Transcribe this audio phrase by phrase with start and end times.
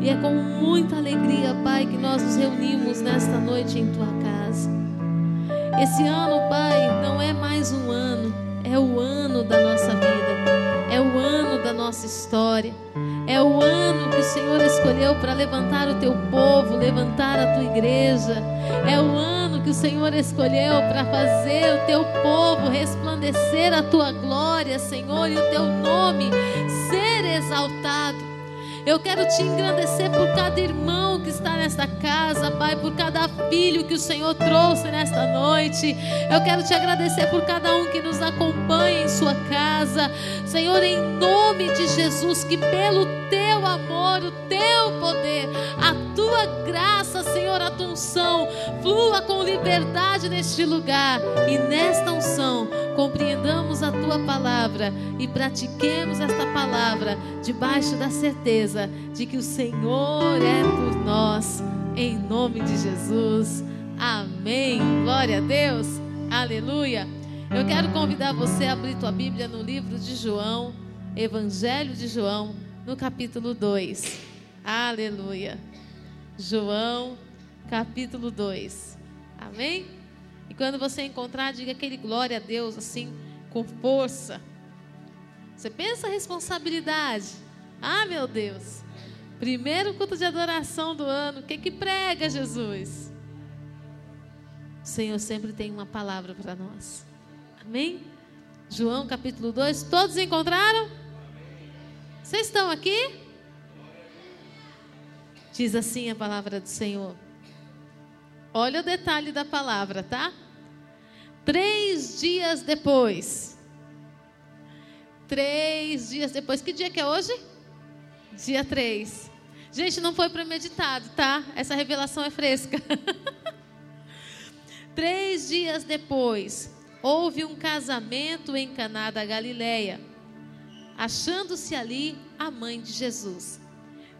[0.00, 4.70] E é com muita alegria, Pai, que nós nos reunimos nesta noite em tua casa.
[5.78, 8.34] Esse ano, Pai, não é mais um ano,
[8.64, 12.72] é o ano da nossa vida, é o ano da nossa história.
[13.26, 17.64] É o ano que o Senhor escolheu para levantar o teu povo, levantar a tua
[17.64, 18.42] igreja.
[18.90, 24.10] É o ano que o Senhor escolheu para fazer o teu povo resplandecer a tua
[24.12, 26.30] glória, Senhor, e o teu nome
[26.88, 28.29] ser exaltado.
[28.90, 33.84] Eu quero te engrandecer por cada irmão que está nesta casa, Pai, por cada filho
[33.84, 35.96] que o Senhor trouxe nesta noite.
[36.30, 40.10] Eu quero te agradecer por cada um que nos acompanha em sua casa.
[40.44, 45.48] Senhor, em nome de Jesus, que pelo teu amor, o teu poder,
[45.80, 48.48] a tua graça, Senhor, a tua unção,
[48.82, 52.68] flua com liberdade neste lugar e nesta unção
[53.00, 60.36] compreendamos a tua palavra e pratiquemos esta palavra debaixo da certeza de que o Senhor
[60.36, 61.29] é por nós,
[61.96, 63.62] em nome de Jesus.
[63.96, 64.80] Amém.
[65.04, 65.86] Glória a Deus.
[66.28, 67.06] Aleluia.
[67.56, 70.74] Eu quero convidar você a abrir tua Bíblia no livro de João,
[71.14, 74.18] Evangelho de João, no capítulo 2.
[74.64, 75.56] Aleluia.
[76.36, 77.16] João,
[77.68, 78.98] capítulo 2.
[79.38, 79.86] Amém?
[80.48, 83.14] E quando você encontrar, diga aquele glória a Deus assim,
[83.50, 84.40] com força.
[85.56, 87.28] Você pensa a responsabilidade.
[87.80, 88.82] Ah, meu Deus.
[89.40, 91.40] Primeiro culto de adoração do ano.
[91.40, 93.10] O que que prega, Jesus?
[94.84, 97.06] O Senhor sempre tem uma palavra para nós.
[97.64, 98.04] Amém?
[98.68, 99.84] João capítulo 2.
[99.84, 100.90] Todos encontraram?
[102.22, 103.18] Vocês estão aqui?
[105.54, 107.16] Diz assim a palavra do Senhor.
[108.52, 110.34] Olha o detalhe da palavra, tá?
[111.46, 113.58] Três dias depois.
[115.26, 116.60] Três dias depois.
[116.60, 117.32] Que dia que é hoje?
[118.44, 119.29] Dia três.
[119.72, 121.44] Gente, não foi premeditado, tá?
[121.54, 122.78] Essa revelação é fresca.
[124.94, 130.00] Três dias depois, houve um casamento em Caná da Galileia,
[130.98, 133.60] achando-se ali a mãe de Jesus.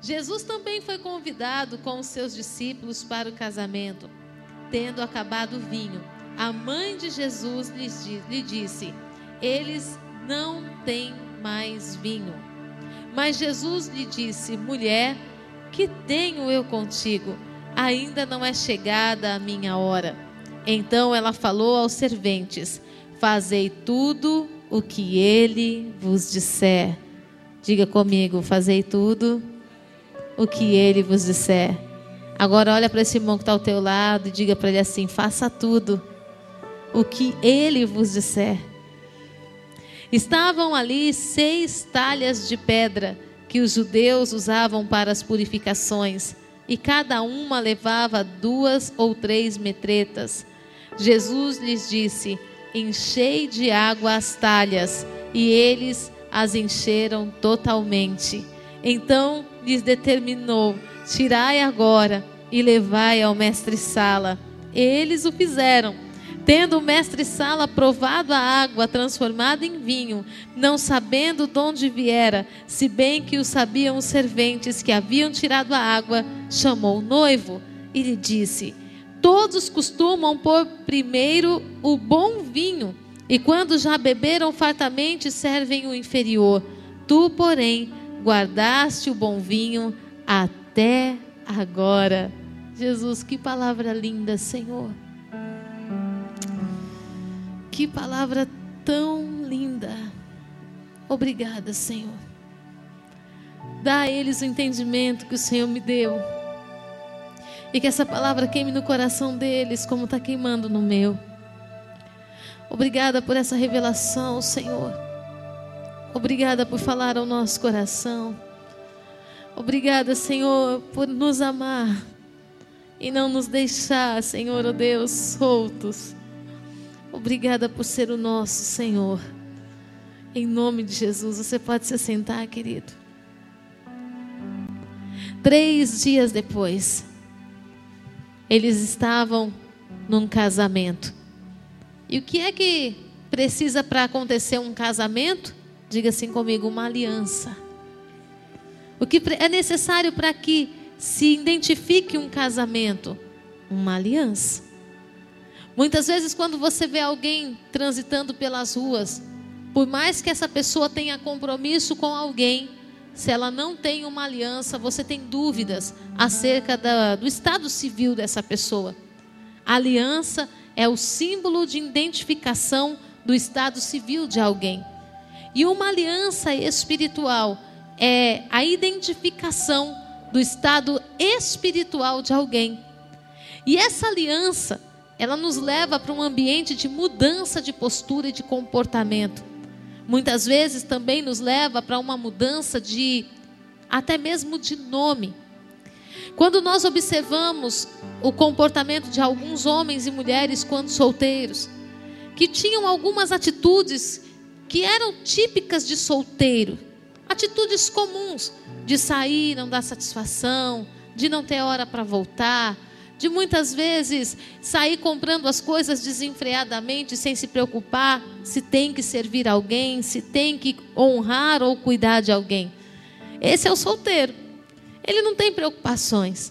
[0.01, 4.09] Jesus também foi convidado com os seus discípulos para o casamento
[4.71, 6.03] tendo acabado o vinho.
[6.37, 8.95] A mãe de Jesus lhe disse:
[9.43, 12.35] Eles não têm mais vinho.
[13.15, 15.17] Mas Jesus lhe disse: Mulher,
[15.71, 17.37] que tenho eu contigo?
[17.75, 20.17] Ainda não é chegada a minha hora.
[20.67, 22.81] Então ela falou aos serventes:
[23.19, 26.97] Fazei tudo o que ele vos disser.
[27.63, 29.43] Diga comigo: Fazei tudo
[30.37, 31.77] o que ele vos disser.
[32.39, 35.07] Agora olha para esse irmão que está ao teu lado e diga para ele assim:
[35.07, 36.03] faça tudo
[36.93, 38.59] o que ele vos disser.
[40.11, 43.17] Estavam ali seis talhas de pedra
[43.51, 46.37] que os judeus usavam para as purificações,
[46.69, 50.47] e cada uma levava duas ou três metretas.
[50.97, 52.39] Jesus lhes disse:
[52.73, 58.47] Enchei de água as talhas, e eles as encheram totalmente.
[58.85, 60.77] Então lhes determinou:
[61.13, 64.39] Tirai agora e levai ao mestre-sala.
[64.73, 65.97] Eles o fizeram.
[66.51, 72.89] Tendo o mestre-sala provado a água transformada em vinho, não sabendo de onde viera, se
[72.89, 77.63] bem que o sabiam os serventes que haviam tirado a água, chamou o noivo
[77.95, 78.75] e lhe disse:
[79.23, 82.97] Todos costumam pôr primeiro o bom vinho,
[83.29, 86.65] e quando já beberam fartamente, servem o inferior.
[87.07, 87.93] Tu, porém,
[88.25, 89.97] guardaste o bom vinho
[90.27, 92.29] até agora.
[92.77, 94.91] Jesus, que palavra linda, Senhor.
[97.81, 98.47] Que palavra
[98.85, 99.89] tão linda.
[101.09, 102.13] Obrigada, Senhor.
[103.83, 106.21] Dá a eles o entendimento que o Senhor me deu.
[107.73, 111.19] E que essa palavra queime no coração deles, como está queimando no meu.
[112.69, 114.93] Obrigada por essa revelação, Senhor.
[116.13, 118.39] Obrigada por falar ao nosso coração.
[119.57, 121.97] Obrigada, Senhor, por nos amar
[123.01, 126.20] e não nos deixar, Senhor, oh Deus, soltos.
[127.13, 129.21] Obrigada por ser o nosso Senhor.
[130.35, 132.93] Em nome de Jesus, você pode se sentar, querido.
[135.43, 137.05] Três dias depois,
[138.49, 139.53] eles estavam
[140.09, 141.13] num casamento.
[142.09, 142.97] E o que é que
[143.31, 145.55] precisa para acontecer um casamento?
[145.89, 147.57] Diga assim comigo: uma aliança.
[149.01, 150.69] O que é necessário para que
[150.99, 153.17] se identifique um casamento?
[153.71, 154.70] Uma aliança.
[155.77, 159.23] Muitas vezes, quando você vê alguém transitando pelas ruas,
[159.73, 162.71] por mais que essa pessoa tenha compromisso com alguém,
[163.15, 168.43] se ela não tem uma aliança, você tem dúvidas acerca da, do estado civil dessa
[168.43, 168.95] pessoa.
[169.65, 174.85] A aliança é o símbolo de identificação do estado civil de alguém.
[175.55, 177.59] E uma aliança espiritual
[177.99, 179.97] é a identificação
[180.33, 182.83] do estado espiritual de alguém.
[183.67, 184.81] E essa aliança,
[185.21, 189.45] ela nos leva para um ambiente de mudança de postura e de comportamento.
[190.09, 193.27] Muitas vezes também nos leva para uma mudança de
[193.87, 195.35] até mesmo de nome.
[196.37, 197.87] Quando nós observamos
[198.23, 201.69] o comportamento de alguns homens e mulheres quando solteiros,
[202.35, 204.23] que tinham algumas atitudes
[204.71, 206.79] que eram típicas de solteiro,
[207.29, 208.55] atitudes comuns
[208.87, 212.75] de sair, não dar satisfação, de não ter hora para voltar,
[213.21, 219.47] de muitas vezes sair comprando as coisas desenfreadamente, sem se preocupar se tem que servir
[219.47, 222.73] alguém, se tem que honrar ou cuidar de alguém.
[223.39, 224.33] Esse é o solteiro.
[225.07, 226.51] Ele não tem preocupações.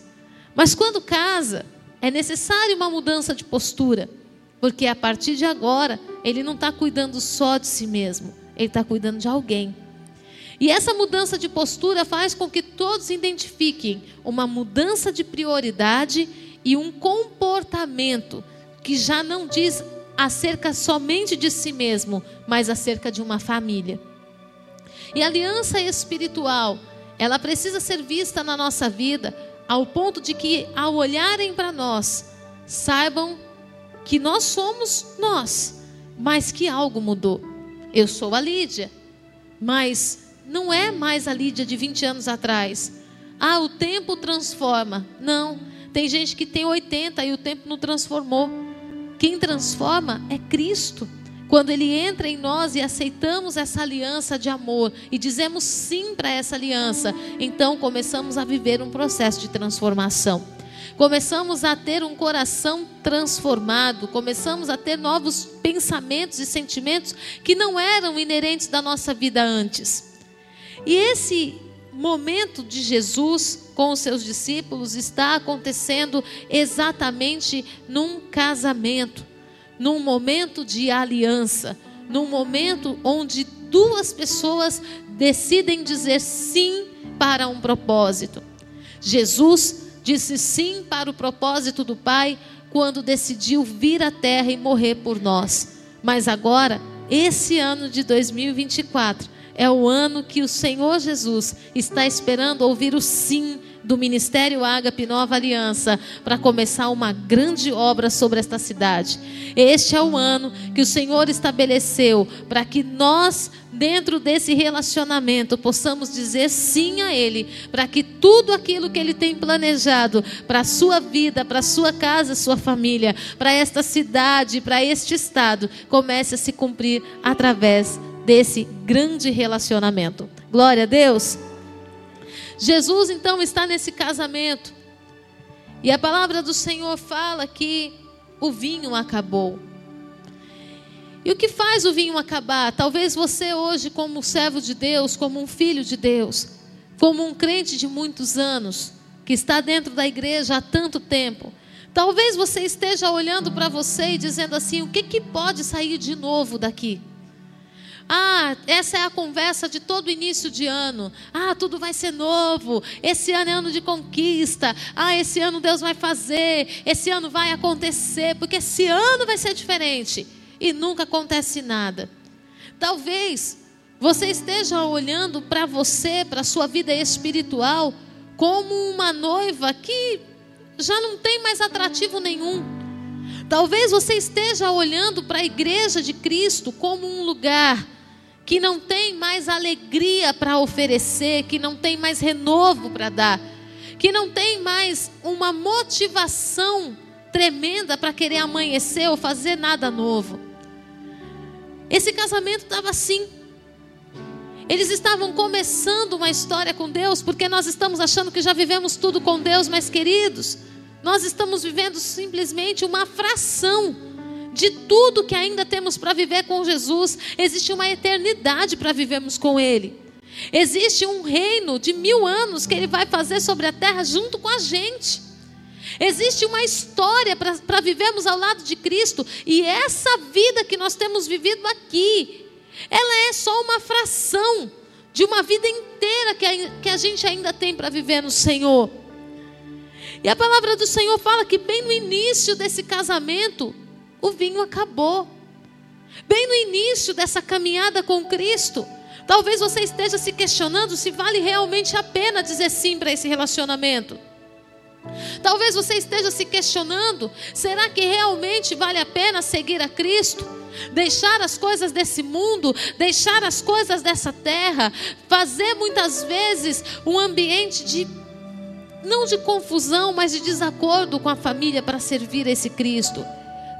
[0.53, 1.65] Mas quando casa,
[1.99, 4.07] é necessário uma mudança de postura.
[4.61, 8.83] Porque a partir de agora, ele não está cuidando só de si mesmo, ele está
[8.83, 9.75] cuidando de alguém.
[10.59, 16.29] E essa mudança de postura faz com que todos identifiquem uma mudança de prioridade
[16.63, 18.43] e um comportamento
[18.83, 19.83] que já não diz
[20.17, 23.99] acerca somente de si mesmo, mas acerca de uma família.
[25.15, 26.77] E a aliança espiritual,
[27.17, 29.35] ela precisa ser vista na nossa vida
[29.67, 32.33] ao ponto de que, ao olharem para nós,
[32.65, 33.37] saibam
[34.03, 35.83] que nós somos nós,
[36.17, 37.41] mas que algo mudou.
[37.93, 38.91] Eu sou a Lídia,
[39.61, 43.03] mas não é mais a Lídia de 20 anos atrás.
[43.39, 45.05] Ah, o tempo transforma.
[45.19, 45.59] Não,
[45.91, 48.49] tem gente que tem 80 e o tempo não transformou.
[49.17, 51.07] Quem transforma é Cristo.
[51.47, 56.29] Quando Ele entra em nós e aceitamos essa aliança de amor e dizemos sim para
[56.29, 60.45] essa aliança, então começamos a viver um processo de transformação.
[60.95, 67.79] Começamos a ter um coração transformado, começamos a ter novos pensamentos e sentimentos que não
[67.79, 70.19] eram inerentes da nossa vida antes.
[70.85, 71.57] E esse
[71.93, 79.25] momento de Jesus com os seus discípulos está acontecendo exatamente num casamento,
[79.77, 81.77] num momento de aliança,
[82.09, 86.87] num momento onde duas pessoas decidem dizer sim
[87.17, 88.41] para um propósito.
[89.01, 92.37] Jesus disse sim para o propósito do Pai
[92.69, 95.79] quando decidiu vir à terra e morrer por nós.
[96.01, 99.29] Mas agora, esse ano de 2024,
[99.59, 105.05] é o ano que o Senhor Jesus está esperando ouvir o sim do Ministério Ágape
[105.05, 109.19] Nova Aliança para começar uma grande obra sobre esta cidade.
[109.57, 116.13] Este é o ano que o Senhor estabeleceu para que nós, dentro desse relacionamento, possamos
[116.13, 121.01] dizer sim a Ele, para que tudo aquilo que Ele tem planejado para a sua
[121.01, 126.37] vida, para a sua casa, sua família, para esta cidade, para este estado, comece a
[126.37, 130.29] se cumprir através desse grande relacionamento.
[130.51, 131.37] Glória a Deus.
[132.57, 134.73] Jesus então está nesse casamento.
[135.81, 137.93] E a palavra do Senhor fala que
[138.39, 139.59] o vinho acabou.
[141.23, 142.71] E o que faz o vinho acabar?
[142.71, 146.47] Talvez você hoje, como servo de Deus, como um filho de Deus,
[146.99, 148.93] como um crente de muitos anos,
[149.25, 151.53] que está dentro da igreja há tanto tempo,
[151.93, 156.15] talvez você esteja olhando para você e dizendo assim: o que, que pode sair de
[156.15, 157.01] novo daqui?
[158.11, 161.13] Ah, essa é a conversa de todo início de ano.
[161.31, 162.81] Ah, tudo vai ser novo.
[163.03, 164.75] Esse ano é ano de conquista.
[164.95, 166.81] Ah, esse ano Deus vai fazer.
[166.87, 168.35] Esse ano vai acontecer.
[168.37, 170.25] Porque esse ano vai ser diferente.
[170.59, 172.09] E nunca acontece nada.
[172.79, 173.59] Talvez
[173.99, 177.93] você esteja olhando para você, para a sua vida espiritual,
[178.35, 180.19] como uma noiva que
[180.79, 182.63] já não tem mais atrativo nenhum.
[183.47, 187.98] Talvez você esteja olhando para a igreja de Cristo como um lugar
[188.49, 193.39] que não tem mais alegria para oferecer, que não tem mais renovo para dar,
[193.99, 196.97] que não tem mais uma motivação
[197.31, 200.39] tremenda para querer amanhecer ou fazer nada novo.
[201.91, 203.27] Esse casamento estava assim.
[204.67, 209.21] Eles estavam começando uma história com Deus, porque nós estamos achando que já vivemos tudo
[209.21, 210.57] com Deus, mas queridos,
[211.03, 213.95] nós estamos vivendo simplesmente uma fração
[214.59, 217.17] de tudo que ainda temos para viver com Jesus.
[217.37, 219.97] Existe uma eternidade para vivermos com Ele.
[220.51, 224.47] Existe um reino de mil anos que Ele vai fazer sobre a terra junto com
[224.47, 225.21] a gente.
[225.99, 229.25] Existe uma história para vivermos ao lado de Cristo.
[229.45, 232.45] E essa vida que nós temos vivido aqui,
[232.89, 234.71] ela é só uma fração
[235.13, 238.89] de uma vida inteira que a, que a gente ainda tem para viver no Senhor.
[240.23, 243.73] E a palavra do Senhor fala que bem no início desse casamento,
[244.21, 245.27] o vinho acabou.
[246.27, 248.85] Bem no início dessa caminhada com Cristo,
[249.27, 254.19] talvez você esteja se questionando se vale realmente a pena dizer sim para esse relacionamento.
[255.41, 260.45] Talvez você esteja se questionando: será que realmente vale a pena seguir a Cristo?
[260.91, 264.93] Deixar as coisas desse mundo, deixar as coisas dessa terra,
[265.27, 268.07] fazer muitas vezes um ambiente de,
[269.03, 273.25] não de confusão, mas de desacordo com a família para servir esse Cristo.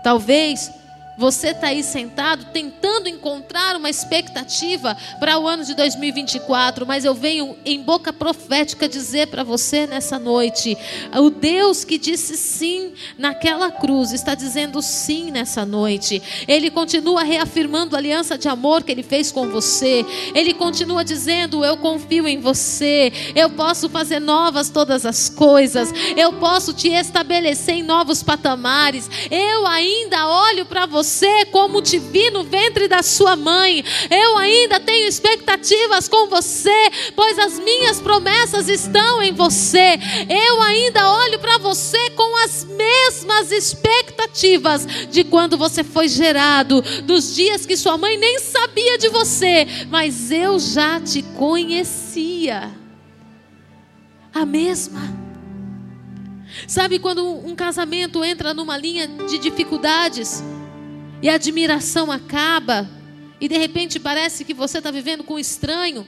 [0.09, 0.71] Talvez
[1.19, 7.13] você está aí sentado tentando encontrar uma expectativa para o ano de 2024, mas eu
[7.13, 10.77] venho em boca profética dizer para você nessa noite:
[11.13, 16.21] o Deus que disse sim naquela cruz está dizendo sim nessa noite.
[16.47, 20.05] Ele continua reafirmando a aliança de amor que ele fez com você.
[20.33, 23.11] Ele continua dizendo: Eu confio em você.
[23.35, 25.91] Eu posso fazer novas todas as coisas.
[26.15, 29.09] Eu posso te estabelecer em novos patamares.
[29.29, 33.83] Eu ainda olho para você você como te vi no ventre da sua mãe.
[34.11, 39.97] Eu ainda tenho expectativas com você, pois as minhas promessas estão em você.
[40.29, 47.35] Eu ainda olho para você com as mesmas expectativas de quando você foi gerado, dos
[47.35, 52.69] dias que sua mãe nem sabia de você, mas eu já te conhecia.
[54.31, 55.01] A mesma.
[56.67, 60.43] Sabe quando um casamento entra numa linha de dificuldades?
[61.21, 62.89] E a admiração acaba,
[63.39, 66.07] e de repente parece que você está vivendo com um estranho,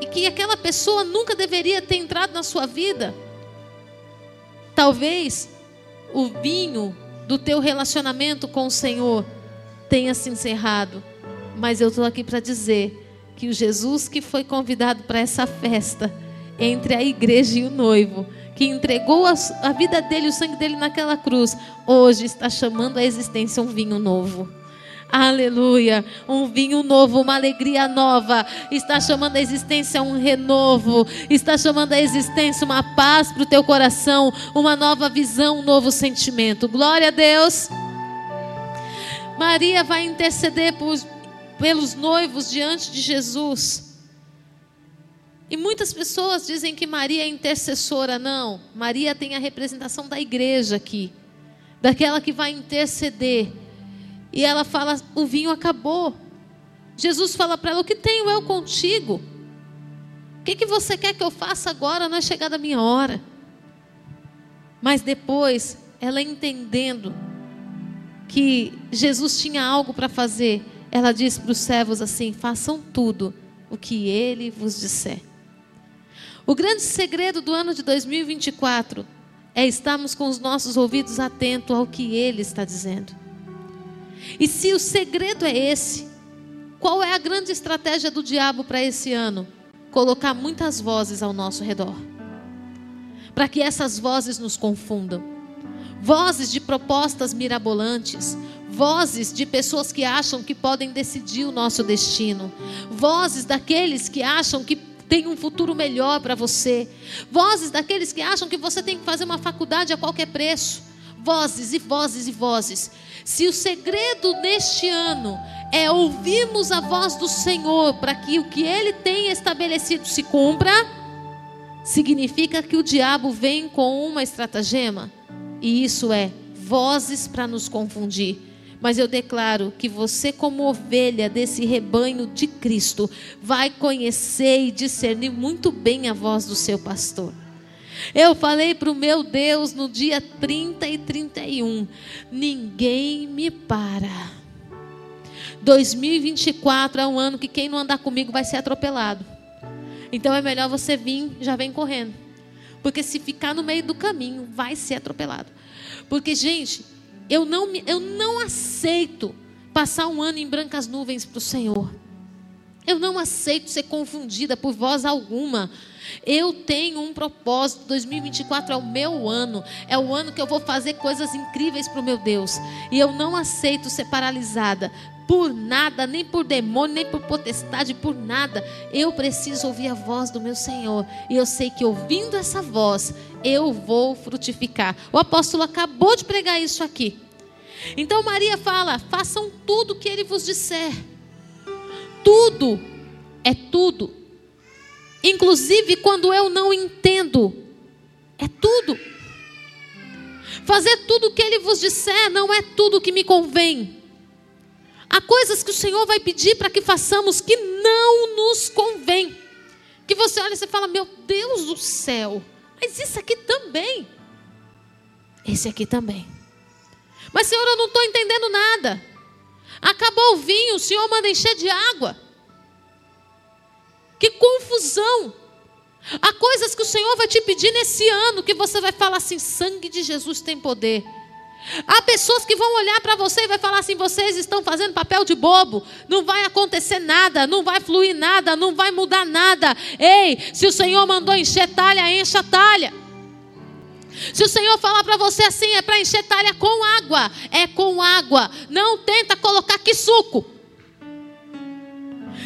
[0.00, 3.14] e que aquela pessoa nunca deveria ter entrado na sua vida.
[4.74, 5.48] Talvez
[6.12, 6.96] o vinho
[7.26, 9.24] do teu relacionamento com o Senhor
[9.88, 11.02] tenha se encerrado,
[11.56, 16.12] mas eu estou aqui para dizer que o Jesus que foi convidado para essa festa,
[16.58, 18.26] entre a igreja e o noivo,
[18.60, 23.02] que entregou a, a vida dele, o sangue dele naquela cruz, hoje está chamando a
[23.02, 24.50] existência um vinho novo.
[25.10, 26.04] Aleluia.
[26.28, 28.44] Um vinho novo, uma alegria nova.
[28.70, 31.06] Está chamando a existência um renovo.
[31.30, 34.30] Está chamando a existência uma paz para o teu coração.
[34.54, 36.68] Uma nova visão, um novo sentimento.
[36.68, 37.70] Glória a Deus.
[39.38, 40.98] Maria vai interceder por,
[41.58, 43.89] pelos noivos diante de Jesus.
[45.50, 48.20] E muitas pessoas dizem que Maria é intercessora.
[48.20, 51.12] Não, Maria tem a representação da igreja aqui,
[51.82, 53.50] daquela que vai interceder.
[54.32, 56.14] E ela fala: o vinho acabou.
[56.96, 59.20] Jesus fala para ela: o que tenho eu contigo?
[60.40, 62.08] O que, que você quer que eu faça agora?
[62.08, 63.20] Não é chegada a minha hora.
[64.80, 67.12] Mas depois, ela entendendo
[68.28, 73.34] que Jesus tinha algo para fazer, ela disse para os servos assim: façam tudo
[73.68, 75.29] o que ele vos disser.
[76.46, 79.06] O grande segredo do ano de 2024
[79.54, 83.14] é estarmos com os nossos ouvidos atentos ao que Ele está dizendo.
[84.38, 86.08] E se o segredo é esse,
[86.78, 89.46] qual é a grande estratégia do diabo para esse ano?
[89.90, 91.94] Colocar muitas vozes ao nosso redor,
[93.34, 95.22] para que essas vozes nos confundam.
[96.02, 98.36] Vozes de propostas mirabolantes,
[98.70, 102.50] vozes de pessoas que acham que podem decidir o nosso destino,
[102.90, 106.88] vozes daqueles que acham que tem um futuro melhor para você.
[107.32, 110.84] Vozes daqueles que acham que você tem que fazer uma faculdade a qualquer preço.
[111.18, 112.92] Vozes e vozes e vozes.
[113.24, 115.36] Se o segredo neste ano
[115.72, 120.72] é ouvirmos a voz do Senhor para que o que Ele tem estabelecido se cumpra,
[121.84, 125.10] significa que o diabo vem com uma estratagema.
[125.60, 128.49] E isso é vozes para nos confundir
[128.80, 133.10] mas eu declaro que você, como ovelha desse rebanho de Cristo,
[133.42, 137.32] vai conhecer e discernir muito bem a voz do seu pastor.
[138.14, 141.86] Eu falei para o meu Deus no dia 30 e 31:
[142.32, 144.30] ninguém me para.
[145.60, 149.24] 2024 é um ano que quem não andar comigo vai ser atropelado.
[150.10, 152.14] Então é melhor você vir, já vem correndo.
[152.82, 155.50] Porque se ficar no meio do caminho, vai ser atropelado.
[156.08, 156.84] Porque, gente,
[157.30, 159.32] eu não, eu não aceito
[159.72, 161.88] passar um ano em brancas nuvens para o Senhor.
[162.86, 165.70] Eu não aceito ser confundida por voz alguma.
[166.26, 167.86] Eu tenho um propósito.
[167.86, 169.62] 2024 é o meu ano.
[169.86, 172.58] É o ano que eu vou fazer coisas incríveis para o meu Deus.
[172.90, 174.90] E eu não aceito ser paralisada
[175.30, 178.66] por nada, nem por demônio, nem por potestade, por nada.
[178.92, 181.06] Eu preciso ouvir a voz do meu Senhor.
[181.30, 184.96] E eu sei que ouvindo essa voz, eu vou frutificar.
[185.12, 187.16] O apóstolo acabou de pregar isso aqui.
[187.96, 190.92] Então Maria fala: façam tudo o que ele vos disser.
[192.22, 192.80] Tudo
[193.44, 194.20] é tudo
[195.22, 197.54] inclusive quando eu não entendo.
[198.38, 198.98] É tudo.
[200.64, 204.02] Fazer tudo o que ele vos disser não é tudo o que me convém.
[205.08, 209.36] Há coisas que o Senhor vai pedir para que façamos que não nos convém.
[210.06, 212.42] Que você olha e você fala: Meu Deus do céu,
[212.80, 214.06] mas isso aqui também.
[215.46, 216.26] Esse aqui também.
[217.32, 219.02] Mas, Senhor, eu não estou entendendo nada.
[219.80, 222.16] Acabou o vinho, o Senhor manda encher de água.
[224.18, 225.32] Que confusão.
[226.20, 229.38] Há coisas que o Senhor vai te pedir nesse ano que você vai falar assim:
[229.38, 231.04] sangue de Jesus tem poder.
[231.86, 235.24] Há pessoas que vão olhar para você e vai falar assim: vocês estão fazendo papel
[235.24, 239.76] de bobo, não vai acontecer nada, não vai fluir nada, não vai mudar nada.
[239.98, 242.99] Ei, se o Senhor mandou encher talha, encha talha.
[244.32, 248.02] Se o Senhor falar para você assim, é para encher talha com água, é com
[248.02, 248.50] água.
[248.68, 250.44] Não tenta colocar que suco.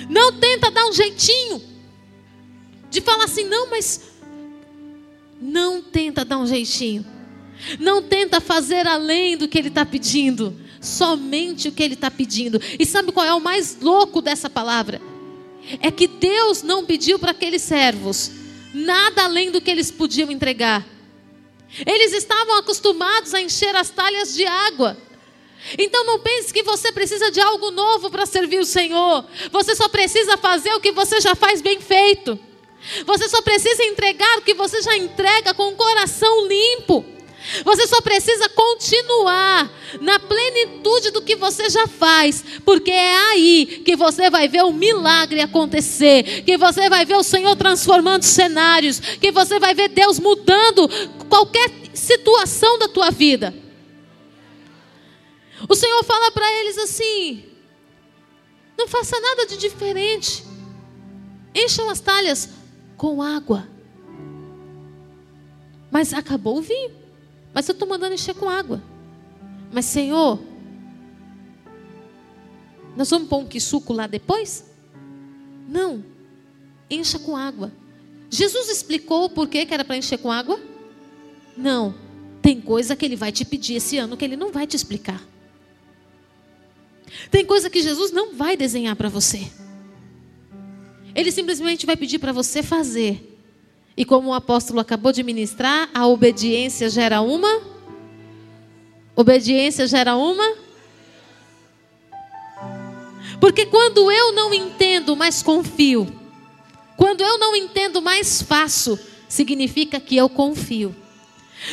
[0.08, 1.62] Não tenta dar um jeitinho
[2.90, 4.12] de falar assim, não, mas
[5.40, 7.04] não tenta dar um jeitinho.
[7.80, 10.58] Não tenta fazer além do que ele está pedindo.
[10.80, 12.60] Somente o que ele está pedindo.
[12.78, 15.00] E sabe qual é o mais louco dessa palavra?
[15.80, 18.30] É que Deus não pediu para aqueles servos
[18.74, 20.84] nada além do que eles podiam entregar.
[21.86, 24.96] Eles estavam acostumados a encher as talhas de água.
[25.78, 29.24] Então não pense que você precisa de algo novo para servir o Senhor.
[29.50, 32.38] Você só precisa fazer o que você já faz bem feito.
[33.06, 37.04] Você só precisa entregar o que você já entrega com o coração limpo.
[37.64, 40.18] Você só precisa continuar na
[40.64, 45.40] plenitude do que você já faz, porque é aí que você vai ver o milagre
[45.40, 50.88] acontecer, que você vai ver o Senhor transformando cenários, que você vai ver Deus mudando
[51.28, 53.54] qualquer situação da tua vida.
[55.68, 57.44] O Senhor fala para eles assim:
[58.76, 60.44] não faça nada de diferente,
[61.54, 62.50] encham as talhas
[62.96, 63.68] com água.
[65.90, 66.90] Mas acabou o vinho.
[67.52, 68.82] Mas eu estou mandando encher com água.
[69.72, 70.40] Mas, Senhor,
[72.96, 74.64] nós vamos pôr um suco lá depois?
[75.68, 76.04] Não.
[76.90, 77.72] Encha com água.
[78.30, 80.60] Jesus explicou por que era para encher com água?
[81.56, 81.94] Não.
[82.42, 85.22] Tem coisa que ele vai te pedir esse ano que ele não vai te explicar.
[87.30, 89.50] Tem coisa que Jesus não vai desenhar para você.
[91.14, 93.38] Ele simplesmente vai pedir para você fazer.
[93.96, 97.62] E como o apóstolo acabou de ministrar, a obediência gera uma?
[99.14, 100.63] Obediência gera uma?
[103.40, 106.06] Porque quando eu não entendo, mas confio.
[106.96, 110.94] Quando eu não entendo, mais faço, significa que eu confio.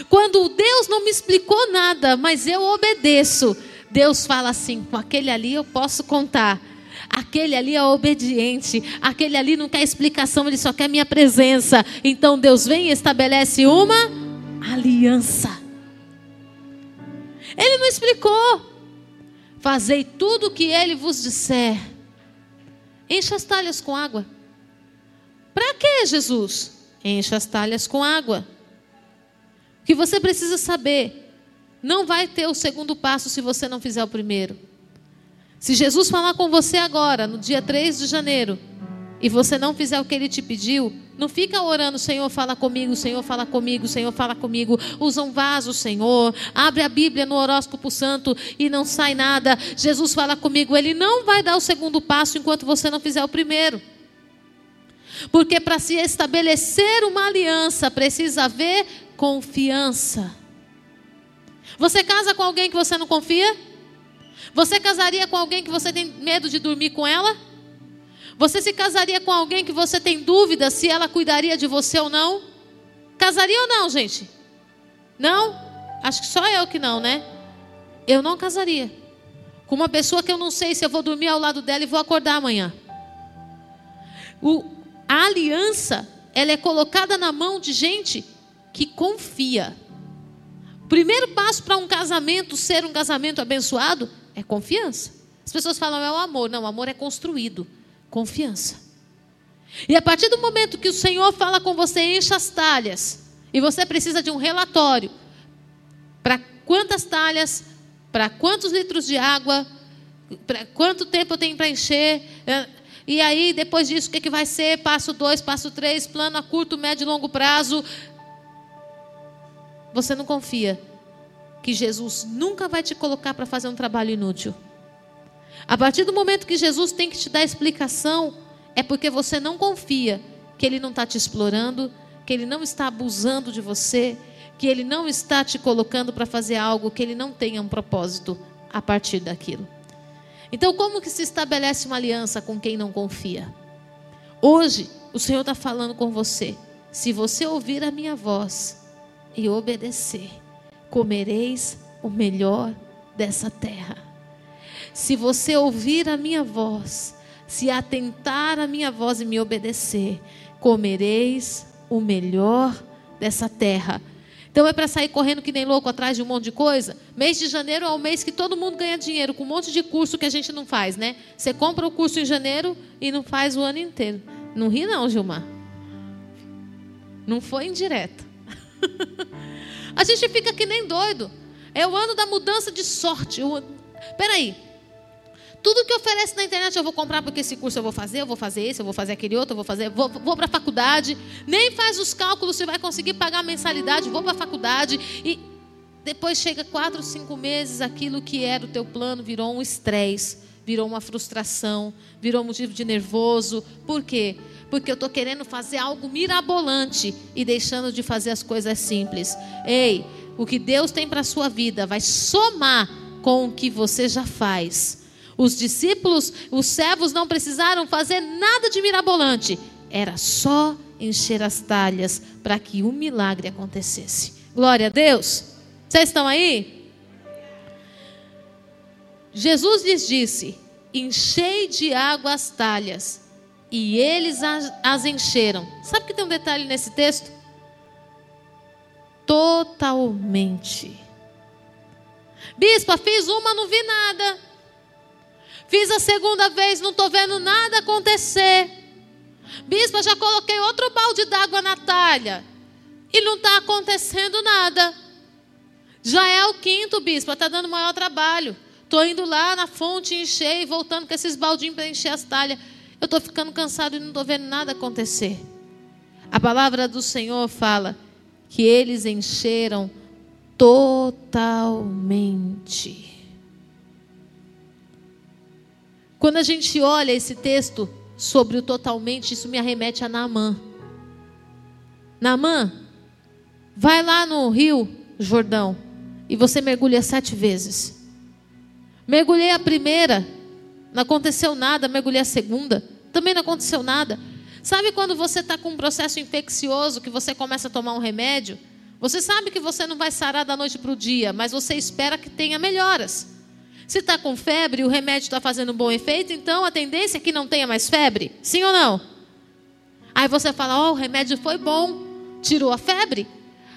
[0.10, 3.56] Quando Deus não me explicou nada, mas eu obedeço,
[3.89, 6.60] Deus fala assim: com aquele ali eu posso contar.
[7.10, 11.86] Aquele ali é obediente, aquele ali não quer explicação, ele só quer minha presença.
[12.04, 14.10] Então Deus vem e estabelece uma
[14.71, 15.60] aliança.
[17.58, 18.71] Ele não explicou.
[19.62, 21.78] Fazei tudo o que ele vos disser.
[23.08, 24.26] Encha as talhas com água.
[25.54, 26.89] Para que, Jesus?
[27.04, 28.47] Encha as talhas com água.
[29.82, 31.32] O que você precisa saber,
[31.82, 34.58] não vai ter o segundo passo se você não fizer o primeiro.
[35.60, 38.58] Se Jesus falar com você agora, no dia 3 de janeiro,
[39.22, 42.96] e você não fizer o que ele te pediu, não fica orando, Senhor, fala comigo,
[42.96, 44.80] Senhor, fala comigo, Senhor, fala comigo.
[45.00, 46.34] Usa um vaso, Senhor.
[46.56, 49.56] Abre a Bíblia no horóscopo santo e não sai nada.
[49.78, 50.76] Jesus fala comigo.
[50.76, 53.80] Ele não vai dar o segundo passo enquanto você não fizer o primeiro.
[55.32, 60.36] Porque para se estabelecer uma aliança, precisa haver confiança.
[61.78, 63.56] Você casa com alguém que você não confia?
[64.56, 67.51] Você casaria com alguém que você tem medo de dormir com ela?
[68.38, 72.10] Você se casaria com alguém que você tem dúvida se ela cuidaria de você ou
[72.10, 72.41] não?
[73.17, 74.30] Casaria ou não, gente?
[75.17, 75.56] Não?
[76.04, 77.24] Acho que só eu que não, né?
[78.08, 78.91] Eu não casaria
[79.72, 81.88] com uma pessoa que eu não sei se eu vou dormir ao lado dela e
[81.88, 82.74] vou acordar amanhã.
[84.41, 84.65] O,
[85.08, 88.26] a aliança, ela é colocada na mão de gente
[88.74, 89.78] que confia.
[90.89, 95.13] Primeiro passo para um casamento ser um casamento abençoado é confiança.
[95.46, 96.50] As pessoas falam, é o amor.
[96.50, 97.65] Não, o amor é construído.
[98.12, 98.76] Confiança.
[99.88, 103.32] E a partir do momento que o Senhor fala com você, enche as talhas.
[103.54, 105.10] E você precisa de um relatório.
[106.21, 107.63] Para quantas talhas,
[108.12, 109.65] para quantos litros de água,
[110.45, 112.21] para quanto tempo eu tenho para encher.
[112.45, 112.67] É,
[113.08, 114.80] e aí, depois disso, o que, que vai ser?
[114.80, 117.84] Passo dois, passo três, plano a curto, médio e longo prazo.
[119.93, 120.80] Você não confia
[121.63, 124.54] que Jesus nunca vai te colocar para fazer um trabalho inútil.
[125.67, 128.34] A partir do momento que Jesus tem que te dar explicação,
[128.76, 130.21] é porque você não confia
[130.58, 131.91] que Ele não está te explorando,
[132.26, 134.17] que Ele não está abusando de você,
[134.58, 138.38] que Ele não está te colocando para fazer algo que Ele não tenha um propósito
[138.71, 139.67] a partir daquilo.
[140.52, 143.54] Então, como que se estabelece uma aliança com quem não confia?
[144.41, 146.58] Hoje, o Senhor está falando com você.
[146.91, 148.82] Se você ouvir a minha voz
[149.36, 150.30] e obedecer,
[150.89, 152.74] comereis o melhor
[153.15, 154.11] dessa terra.
[154.94, 157.16] Se você ouvir a minha voz,
[157.48, 160.22] se atentar à minha voz e me obedecer,
[160.60, 162.82] comereis o melhor
[163.20, 164.02] dessa terra.
[164.52, 166.98] Então é para sair correndo que nem louco atrás de um monte de coisa?
[167.16, 169.82] Mês de janeiro é o mês que todo mundo ganha dinheiro com um monte de
[169.82, 171.16] curso que a gente não faz, né?
[171.38, 174.22] Você compra o curso em janeiro e não faz o ano inteiro.
[174.54, 175.44] Não ri não, Gilmar.
[177.26, 178.26] Não foi indireta.
[179.96, 181.32] a gente fica que nem doido.
[181.74, 183.42] É o ano da mudança de sorte.
[184.18, 184.71] Peraí.
[185.62, 188.26] Tudo que oferece na internet eu vou comprar porque esse curso eu vou fazer, eu
[188.26, 190.50] vou fazer esse, eu vou fazer aquele outro, eu vou fazer, vou, vou para a
[190.50, 191.17] faculdade.
[191.45, 195.00] Nem faz os cálculos se vai conseguir pagar a mensalidade, vou para a faculdade.
[195.24, 195.39] E
[196.04, 200.88] depois chega quatro, cinco meses, aquilo que era o teu plano virou um estresse, virou
[200.88, 203.63] uma frustração, virou motivo de nervoso.
[203.86, 204.38] Por quê?
[204.71, 209.38] Porque eu estou querendo fazer algo mirabolante e deixando de fazer as coisas simples.
[209.65, 210.04] Ei,
[210.38, 212.89] o que Deus tem para a sua vida vai somar
[213.21, 215.01] com o que você já faz.
[215.38, 219.58] Os discípulos, os servos não precisaram fazer nada de mirabolante.
[219.89, 224.34] Era só encher as talhas para que o milagre acontecesse.
[224.54, 225.44] Glória a Deus.
[225.89, 226.91] Vocês estão aí?
[229.34, 230.58] Jesus lhes disse:
[230.94, 233.22] Enchei de água as talhas.
[233.72, 234.39] E eles
[234.84, 235.65] as encheram.
[235.82, 237.32] Sabe que tem um detalhe nesse texto?
[239.26, 241.00] Totalmente.
[242.58, 244.38] Bispa, fiz uma, não vi nada.
[245.72, 248.70] Fiz a segunda vez, não estou vendo nada acontecer.
[249.66, 252.44] Bispa, já coloquei outro balde d'água na talha.
[253.14, 254.94] E não está acontecendo nada.
[256.04, 258.54] Já é o quinto, bispa, está dando maior trabalho.
[258.84, 262.60] Estou indo lá na fonte encher e voltando com esses baldinhos para encher as talhas.
[263.00, 265.40] Eu estou ficando cansado e não estou vendo nada acontecer.
[266.30, 267.98] A palavra do Senhor fala
[268.50, 269.90] que eles encheram
[270.58, 271.22] totalmente.
[276.22, 280.56] Quando a gente olha esse texto sobre o totalmente, isso me arremete a Naamã.
[282.22, 282.72] Naamã,
[283.76, 285.76] vai lá no rio Jordão
[286.30, 288.08] e você mergulha sete vezes.
[289.08, 290.24] Mergulhei a primeira,
[290.94, 294.20] não aconteceu nada, mergulhei a segunda, também não aconteceu nada.
[294.62, 298.60] Sabe quando você está com um processo infeccioso que você começa a tomar um remédio?
[299.00, 302.16] Você sabe que você não vai sarar da noite para o dia, mas você espera
[302.16, 303.41] que tenha melhoras.
[303.92, 307.20] Se está com febre o remédio está fazendo um bom efeito, então a tendência é
[307.20, 308.32] que não tenha mais febre?
[308.42, 309.02] Sim ou não?
[310.16, 313.28] Aí você fala: Ó, oh, o remédio foi bom, tirou a febre.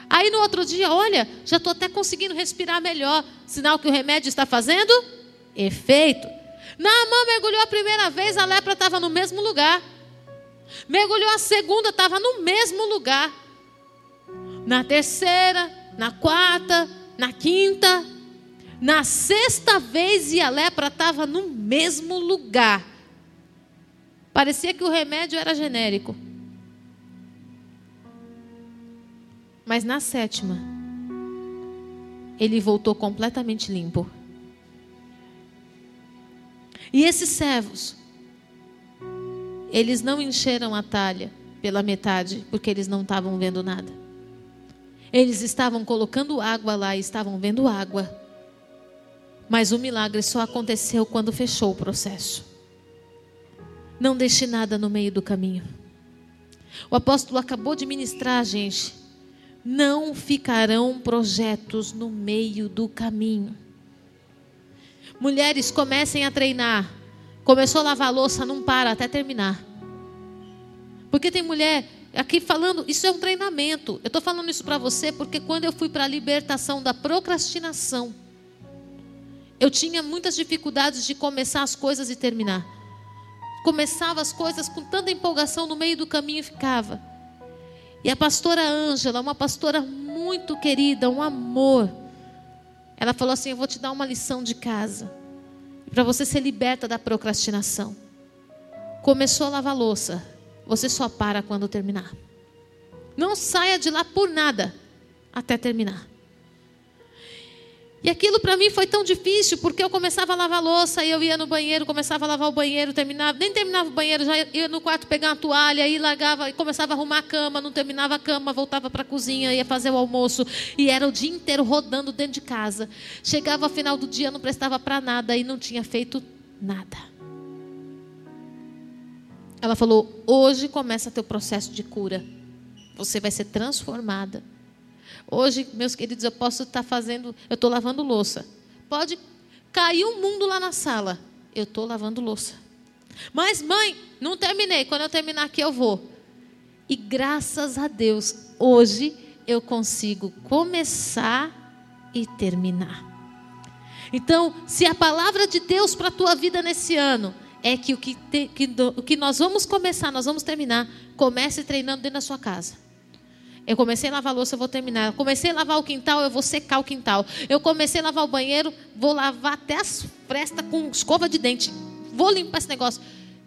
[0.09, 3.25] Aí no outro dia, olha, já estou até conseguindo respirar melhor.
[3.45, 4.93] Sinal que o remédio está fazendo
[5.57, 6.29] efeito.
[6.79, 9.83] Naamã mergulhou a primeira vez, a lepra estava no mesmo lugar.
[10.89, 13.33] Mergulhou a segunda, estava no mesmo lugar.
[14.65, 18.14] Na terceira, na quarta, na quinta,
[18.85, 22.85] na sexta vez e a lepra estava no mesmo lugar.
[24.31, 26.15] Parecia que o remédio era genérico.
[29.65, 30.59] Mas na sétima,
[32.39, 34.07] ele voltou completamente limpo.
[36.93, 37.97] E esses servos,
[39.73, 43.91] eles não encheram a talha pela metade, porque eles não estavam vendo nada.
[45.11, 48.24] Eles estavam colocando água lá e estavam vendo água.
[49.49, 52.45] Mas o milagre só aconteceu quando fechou o processo.
[54.01, 55.65] Não deixe nada no meio do caminho.
[56.91, 58.95] O apóstolo acabou de ministrar, gente.
[59.65, 63.57] Não ficarão projetos no meio do caminho.
[65.21, 66.91] Mulheres, comecem a treinar.
[67.45, 69.63] Começou a lavar a louça, não para até terminar.
[71.11, 74.01] Porque tem mulher aqui falando, isso é um treinamento.
[74.03, 78.15] Eu estou falando isso para você porque quando eu fui para a libertação da procrastinação,
[79.65, 82.67] eu tinha muitas dificuldades de começar as coisas e terminar.
[83.65, 87.01] Começava as coisas com tanta empolgação, no meio do caminho ficava.
[88.05, 91.91] E a pastora Ângela, uma pastora muito querida, um amor,
[92.99, 95.11] ela falou assim: Eu vou te dar uma lição de casa.
[95.91, 97.97] Para você ser liberta da procrastinação.
[99.03, 100.23] Começou a lavar louça.
[100.67, 102.13] Você só para quando terminar.
[103.17, 104.75] Não saia de lá por nada
[105.33, 106.14] até terminar.
[108.05, 111.23] E aquilo para mim foi tão difícil, porque eu começava a lavar louça, e eu
[111.23, 114.69] ia no banheiro, começava a lavar o banheiro, terminava, nem terminava o banheiro, já ia
[114.69, 118.17] no quarto pegar uma toalha, aí largava, e começava a arrumar a cama, não terminava
[118.17, 121.65] a cama, voltava para a cozinha, ia fazer o almoço, e era o dia inteiro
[121.65, 122.91] rodando dentro de casa.
[123.23, 126.23] Chegava ao final do dia, não prestava para nada e não tinha feito
[126.61, 126.99] nada.
[129.63, 132.23] Ela falou: "Hoje começa teu processo de cura.
[132.99, 134.43] Você vai ser transformada."
[135.31, 138.47] Hoje, meus queridos, eu posso estar fazendo, eu estou lavando louça.
[138.89, 139.19] Pode
[139.73, 141.19] cair um mundo lá na sala.
[141.55, 142.55] Eu estou lavando louça.
[143.33, 144.85] Mas, mãe, não terminei.
[144.85, 146.11] Quando eu terminar aqui, eu vou.
[146.89, 153.05] E graças a Deus, hoje eu consigo começar e terminar.
[154.13, 157.97] Então, se a palavra de Deus para a tua vida nesse ano é que o
[157.97, 162.21] que, te, que, o que nós vamos começar, nós vamos terminar, comece treinando dentro da
[162.21, 162.84] sua casa.
[163.67, 165.07] Eu comecei a lavar a louça, eu vou terminar.
[165.07, 167.25] Eu comecei a lavar o quintal, eu vou secar o quintal.
[167.49, 171.73] Eu comecei a lavar o banheiro, vou lavar até as frestas com escova de dente.
[172.13, 173.01] Vou limpar esse negócio.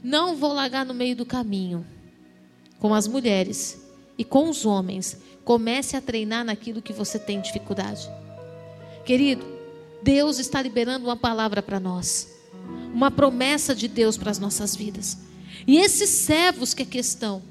[0.03, 1.85] Não vou largar no meio do caminho.
[2.79, 3.79] Com as mulheres
[4.17, 5.17] e com os homens.
[5.43, 8.09] Comece a treinar naquilo que você tem dificuldade.
[9.05, 9.45] Querido,
[10.01, 12.27] Deus está liberando uma palavra para nós.
[12.93, 15.17] Uma promessa de Deus para as nossas vidas.
[15.65, 17.41] E esses servos que aqui estão,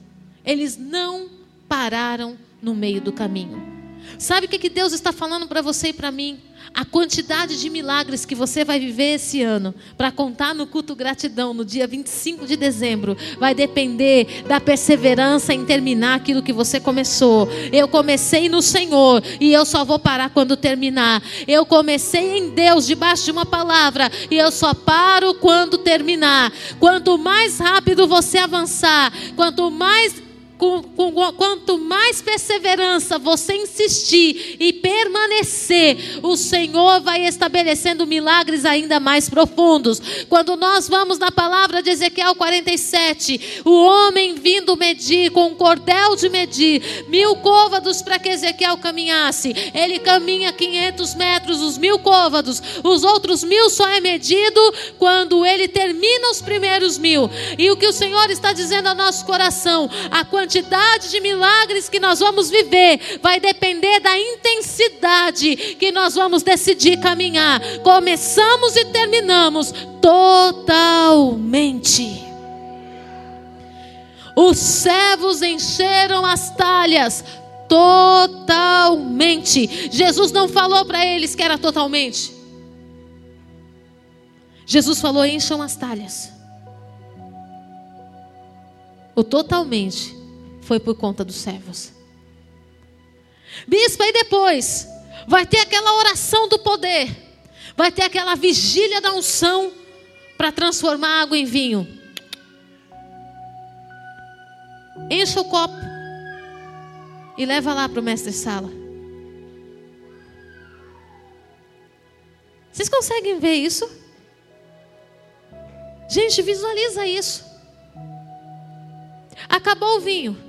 [0.44, 1.28] eles não
[1.68, 3.76] pararam no meio do caminho.
[4.18, 6.38] Sabe o que, que Deus está falando para você e para mim?
[6.74, 11.54] A quantidade de milagres que você vai viver esse ano, para contar no culto gratidão,
[11.54, 17.48] no dia 25 de dezembro, vai depender da perseverança em terminar aquilo que você começou.
[17.72, 21.22] Eu comecei no Senhor e eu só vou parar quando terminar.
[21.46, 26.52] Eu comecei em Deus, debaixo de uma palavra, e eu só paro quando terminar.
[26.78, 30.25] Quanto mais rápido você avançar, quanto mais
[30.58, 38.98] com, com, quanto mais perseverança você insistir e permanecer, o Senhor vai estabelecendo milagres ainda
[38.98, 40.00] mais profundos.
[40.28, 46.16] Quando nós vamos na palavra de Ezequiel 47, o homem vindo medir com um cordel
[46.16, 52.62] de medir mil côvados para que Ezequiel caminhasse, ele caminha 500 metros, os mil côvados,
[52.82, 54.60] os outros mil só é medido
[54.98, 57.28] quando ele termina os primeiros mil.
[57.58, 61.88] E o que o Senhor está dizendo ao nosso coração, a quantidade quantidade de milagres
[61.88, 67.60] que nós vamos viver vai depender da intensidade que nós vamos decidir caminhar.
[67.82, 71.04] Começamos e terminamos totalmente.
[74.36, 77.24] Os servos encheram as talhas
[77.68, 78.70] totalmente.
[79.90, 82.32] Jesus não falou para eles que era totalmente.
[84.64, 86.30] Jesus falou: encham as talhas.
[89.16, 90.14] O totalmente
[90.66, 91.92] foi por conta dos servos.
[93.66, 94.86] Bispo, e depois
[95.28, 97.08] vai ter aquela oração do poder,
[97.76, 99.72] vai ter aquela vigília da unção
[100.36, 101.86] para transformar água em vinho.
[105.08, 105.74] Encha o copo
[107.38, 108.70] e leva lá para o mestre sala.
[112.72, 113.88] Vocês conseguem ver isso?
[116.08, 117.44] Gente, visualiza isso.
[119.48, 120.45] Acabou o vinho.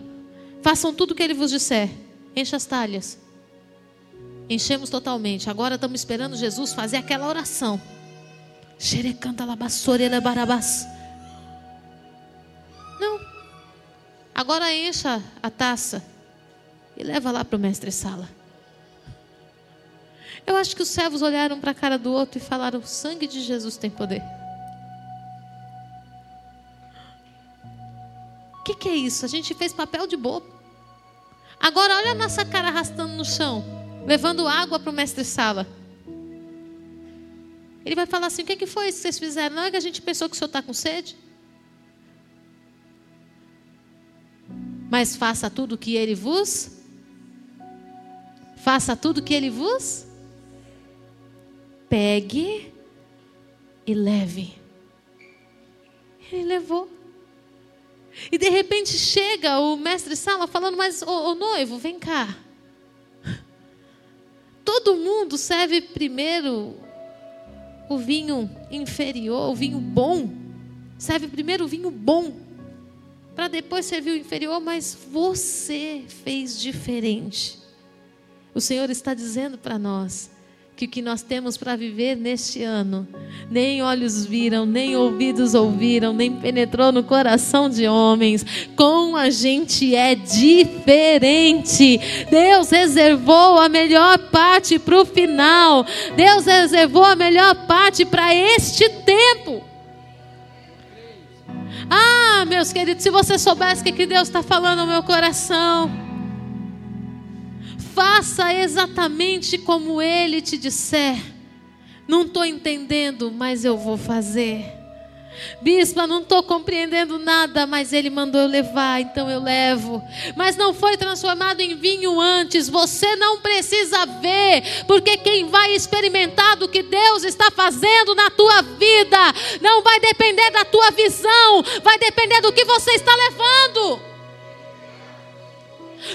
[0.61, 1.89] Façam tudo o que ele vos disser.
[2.35, 3.17] Encha as talhas.
[4.49, 5.49] Enchemos totalmente.
[5.49, 7.81] Agora estamos esperando Jesus fazer aquela oração.
[12.99, 13.19] Não.
[14.33, 16.03] Agora encha a taça
[16.95, 18.29] e leva lá para o mestre sala.
[20.45, 23.27] Eu acho que os servos olharam para a cara do outro e falaram: o sangue
[23.27, 24.23] de Jesus tem poder.
[28.67, 29.23] Que, que é isso?
[29.23, 30.45] A gente fez papel de bobo.
[31.59, 33.63] Agora olha a nossa cara arrastando no chão,
[34.05, 35.65] levando água para o mestre sala.
[37.85, 39.55] Ele vai falar assim: o que, que foi isso que vocês fizeram?
[39.55, 41.15] Não é que a gente pensou que o senhor está com sede?
[44.89, 46.71] Mas faça tudo o que ele vos.
[48.57, 50.05] Faça tudo o que ele vos.
[51.87, 52.73] Pegue
[53.85, 54.55] e leve.
[56.31, 56.96] Ele levou.
[58.31, 62.37] E de repente chega o mestre sala falando, mas o, noivo, vem cá.
[64.65, 66.75] Todo mundo serve primeiro
[67.89, 70.29] o vinho inferior, o vinho bom.
[70.97, 72.33] Serve primeiro o vinho bom,
[73.35, 77.59] para depois servir o inferior, mas você fez diferente.
[78.53, 80.31] O Senhor está dizendo para nós
[80.77, 83.07] que o que nós temos para viver neste ano,
[83.49, 88.45] nem olhos viram, nem ouvidos ouviram, nem penetrou no coração de homens.
[88.75, 91.99] Com a gente é diferente.
[92.29, 95.83] Deus reservou a melhor parte para o final.
[96.15, 99.63] Deus reservou a melhor parte para este tempo.
[101.89, 106.06] Ah, meus queridos, se você soubesse o que Deus está falando no meu coração
[107.97, 111.17] faça exatamente como ele te disser.
[112.07, 114.63] Não estou entendendo, mas eu vou fazer.
[115.63, 119.99] Bispa, não estou compreendendo nada, mas ele mandou eu levar, então eu levo.
[120.35, 126.55] Mas não foi transformado em vinho antes, você não precisa ver, porque quem vai experimentar
[126.55, 131.97] do que Deus está fazendo na tua vida, não vai depender da tua visão, vai
[131.97, 134.06] depender do que você está levando.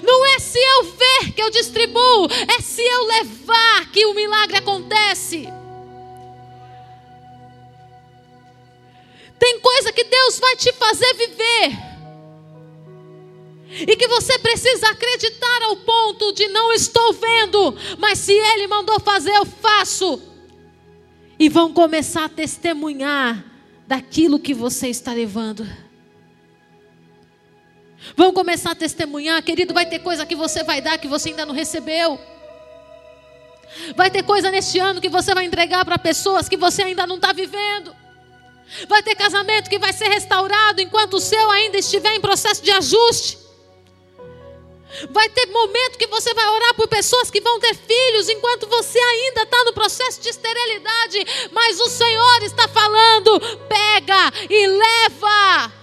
[0.02, 4.56] Não é se eu ver que eu distribuo, é se eu levar que o milagre
[4.56, 5.48] acontece.
[9.38, 11.92] Tem coisa que Deus vai te fazer viver.
[13.86, 19.00] E que você precisa acreditar ao ponto de não estou vendo, mas se Ele mandou
[19.00, 20.22] fazer, eu faço.
[21.38, 23.44] E vão começar a testemunhar
[23.86, 25.66] daquilo que você está levando.
[28.16, 31.46] Vão começar a testemunhar, querido, vai ter coisa que você vai dar que você ainda
[31.46, 32.20] não recebeu.
[33.96, 37.16] Vai ter coisa neste ano que você vai entregar para pessoas que você ainda não
[37.16, 37.94] está vivendo.
[38.88, 42.70] Vai ter casamento que vai ser restaurado enquanto o seu ainda estiver em processo de
[42.70, 43.38] ajuste.
[45.10, 48.98] Vai ter momento que você vai orar por pessoas que vão ter filhos enquanto você
[48.98, 51.48] ainda está no processo de esterilidade.
[51.50, 55.81] Mas o Senhor está falando: pega e leva.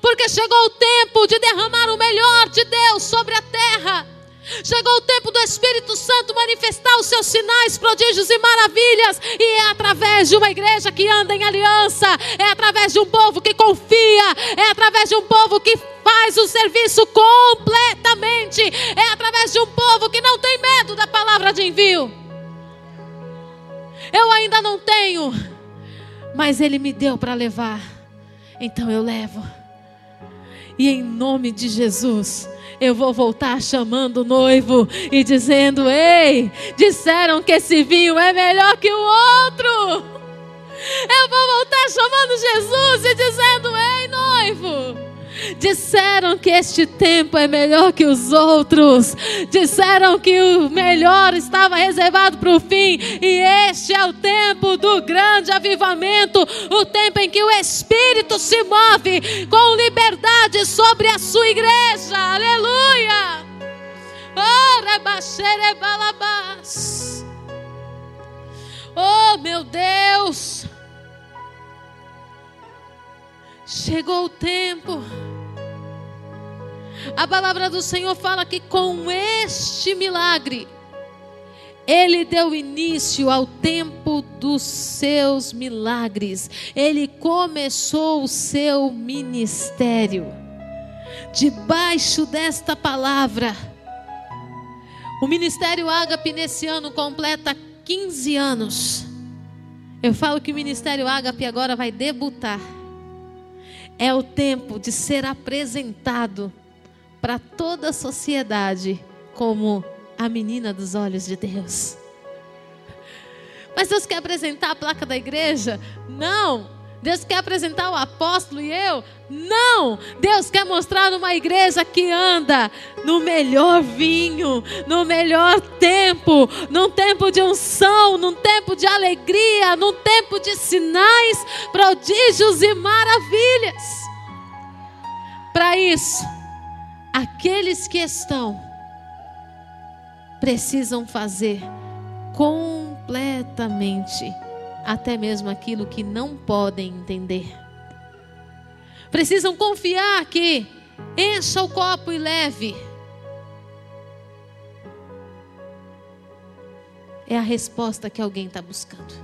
[0.00, 4.14] Porque chegou o tempo de derramar o melhor de Deus sobre a terra.
[4.62, 9.20] Chegou o tempo do Espírito Santo manifestar os seus sinais, prodígios e maravilhas.
[9.38, 12.06] E é através de uma igreja que anda em aliança,
[12.38, 16.46] é através de um povo que confia, é através de um povo que faz o
[16.46, 22.12] serviço completamente, é através de um povo que não tem medo da palavra de envio.
[24.12, 25.32] Eu ainda não tenho,
[26.34, 27.80] mas Ele me deu para levar,
[28.60, 29.63] então eu levo.
[30.78, 32.48] E em nome de Jesus,
[32.80, 38.76] eu vou voltar chamando o noivo e dizendo: Ei, disseram que esse vinho é melhor
[38.76, 40.14] que o outro.
[41.08, 45.13] Eu vou voltar chamando Jesus e dizendo: Ei, noivo.
[45.58, 49.16] Disseram que este tempo é melhor que os outros.
[49.50, 52.98] Disseram que o melhor estava reservado para o fim.
[53.20, 58.62] E este é o tempo do grande avivamento o tempo em que o Espírito se
[58.64, 62.16] move com liberdade sobre a sua igreja.
[62.16, 63.44] Aleluia!
[68.96, 70.66] Oh, meu Deus!
[73.74, 75.02] Chegou o tempo.
[77.16, 80.68] A palavra do Senhor fala que com este milagre,
[81.84, 86.48] ele deu início ao tempo dos seus milagres.
[86.74, 90.26] Ele começou o seu ministério.
[91.34, 93.56] Debaixo desta palavra,
[95.20, 99.04] o ministério Ágape nesse ano completa 15 anos.
[100.00, 102.60] Eu falo que o ministério Ágape agora vai debutar.
[103.98, 106.52] É o tempo de ser apresentado
[107.20, 109.02] para toda a sociedade
[109.34, 109.84] como
[110.18, 111.96] a menina dos olhos de Deus.
[113.76, 115.80] Mas Deus quer apresentar a placa da igreja?
[116.08, 116.73] Não.
[117.04, 119.04] Deus quer apresentar o apóstolo e eu?
[119.28, 119.98] Não!
[120.20, 122.70] Deus quer mostrar uma igreja que anda
[123.04, 129.92] no melhor vinho, no melhor tempo, num tempo de unção, num tempo de alegria, num
[129.92, 133.82] tempo de sinais, prodígios e maravilhas.
[135.52, 136.24] Para isso,
[137.12, 138.58] aqueles que estão
[140.40, 141.60] precisam fazer
[142.34, 144.24] completamente
[144.84, 147.46] até mesmo aquilo que não podem entender.
[149.10, 150.66] Precisam confiar que
[151.16, 152.76] encha o copo e leve.
[157.26, 159.14] É a resposta que alguém está buscando.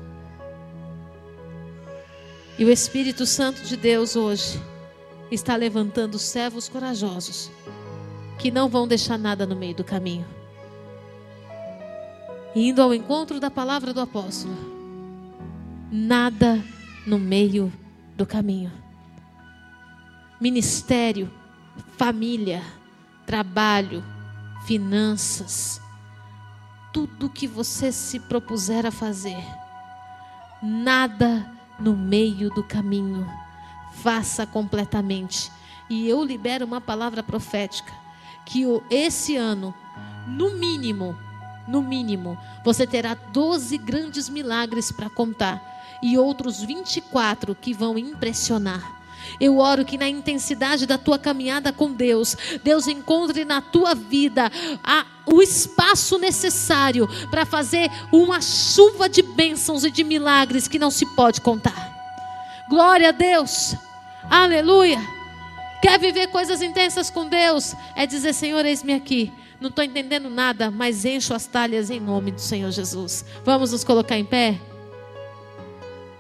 [2.58, 4.61] E o Espírito Santo de Deus hoje
[5.30, 7.50] está levantando servos corajosos
[8.38, 10.26] que não vão deixar nada no meio do caminho.
[12.54, 14.80] Indo ao encontro da palavra do apóstolo
[15.91, 16.62] nada
[17.05, 17.72] no meio
[18.16, 18.70] do caminho.
[20.41, 21.30] Ministério,
[21.97, 22.62] família,
[23.26, 24.05] trabalho,
[24.64, 25.80] finanças,
[26.93, 29.43] tudo que você se propuser a fazer.
[30.62, 33.28] Nada no meio do caminho.
[33.95, 35.51] Faça completamente.
[35.88, 37.93] E eu libero uma palavra profética
[38.47, 39.74] que esse ano,
[40.26, 41.16] no mínimo,
[41.66, 49.01] no mínimo, você terá 12 grandes milagres para contar e outros 24 que vão impressionar.
[49.38, 54.51] Eu oro que na intensidade da tua caminhada com Deus, Deus encontre na tua vida
[54.82, 60.90] a, o espaço necessário para fazer uma chuva de bênçãos e de milagres que não
[60.90, 61.90] se pode contar.
[62.68, 63.74] Glória a Deus.
[64.28, 65.01] Aleluia.
[65.82, 67.74] Quer viver coisas intensas com Deus?
[67.96, 69.32] É dizer, Senhor, eis-me aqui.
[69.61, 73.24] Não estou entendendo nada, mas encho as talhas em nome do Senhor Jesus.
[73.44, 74.59] Vamos nos colocar em pé?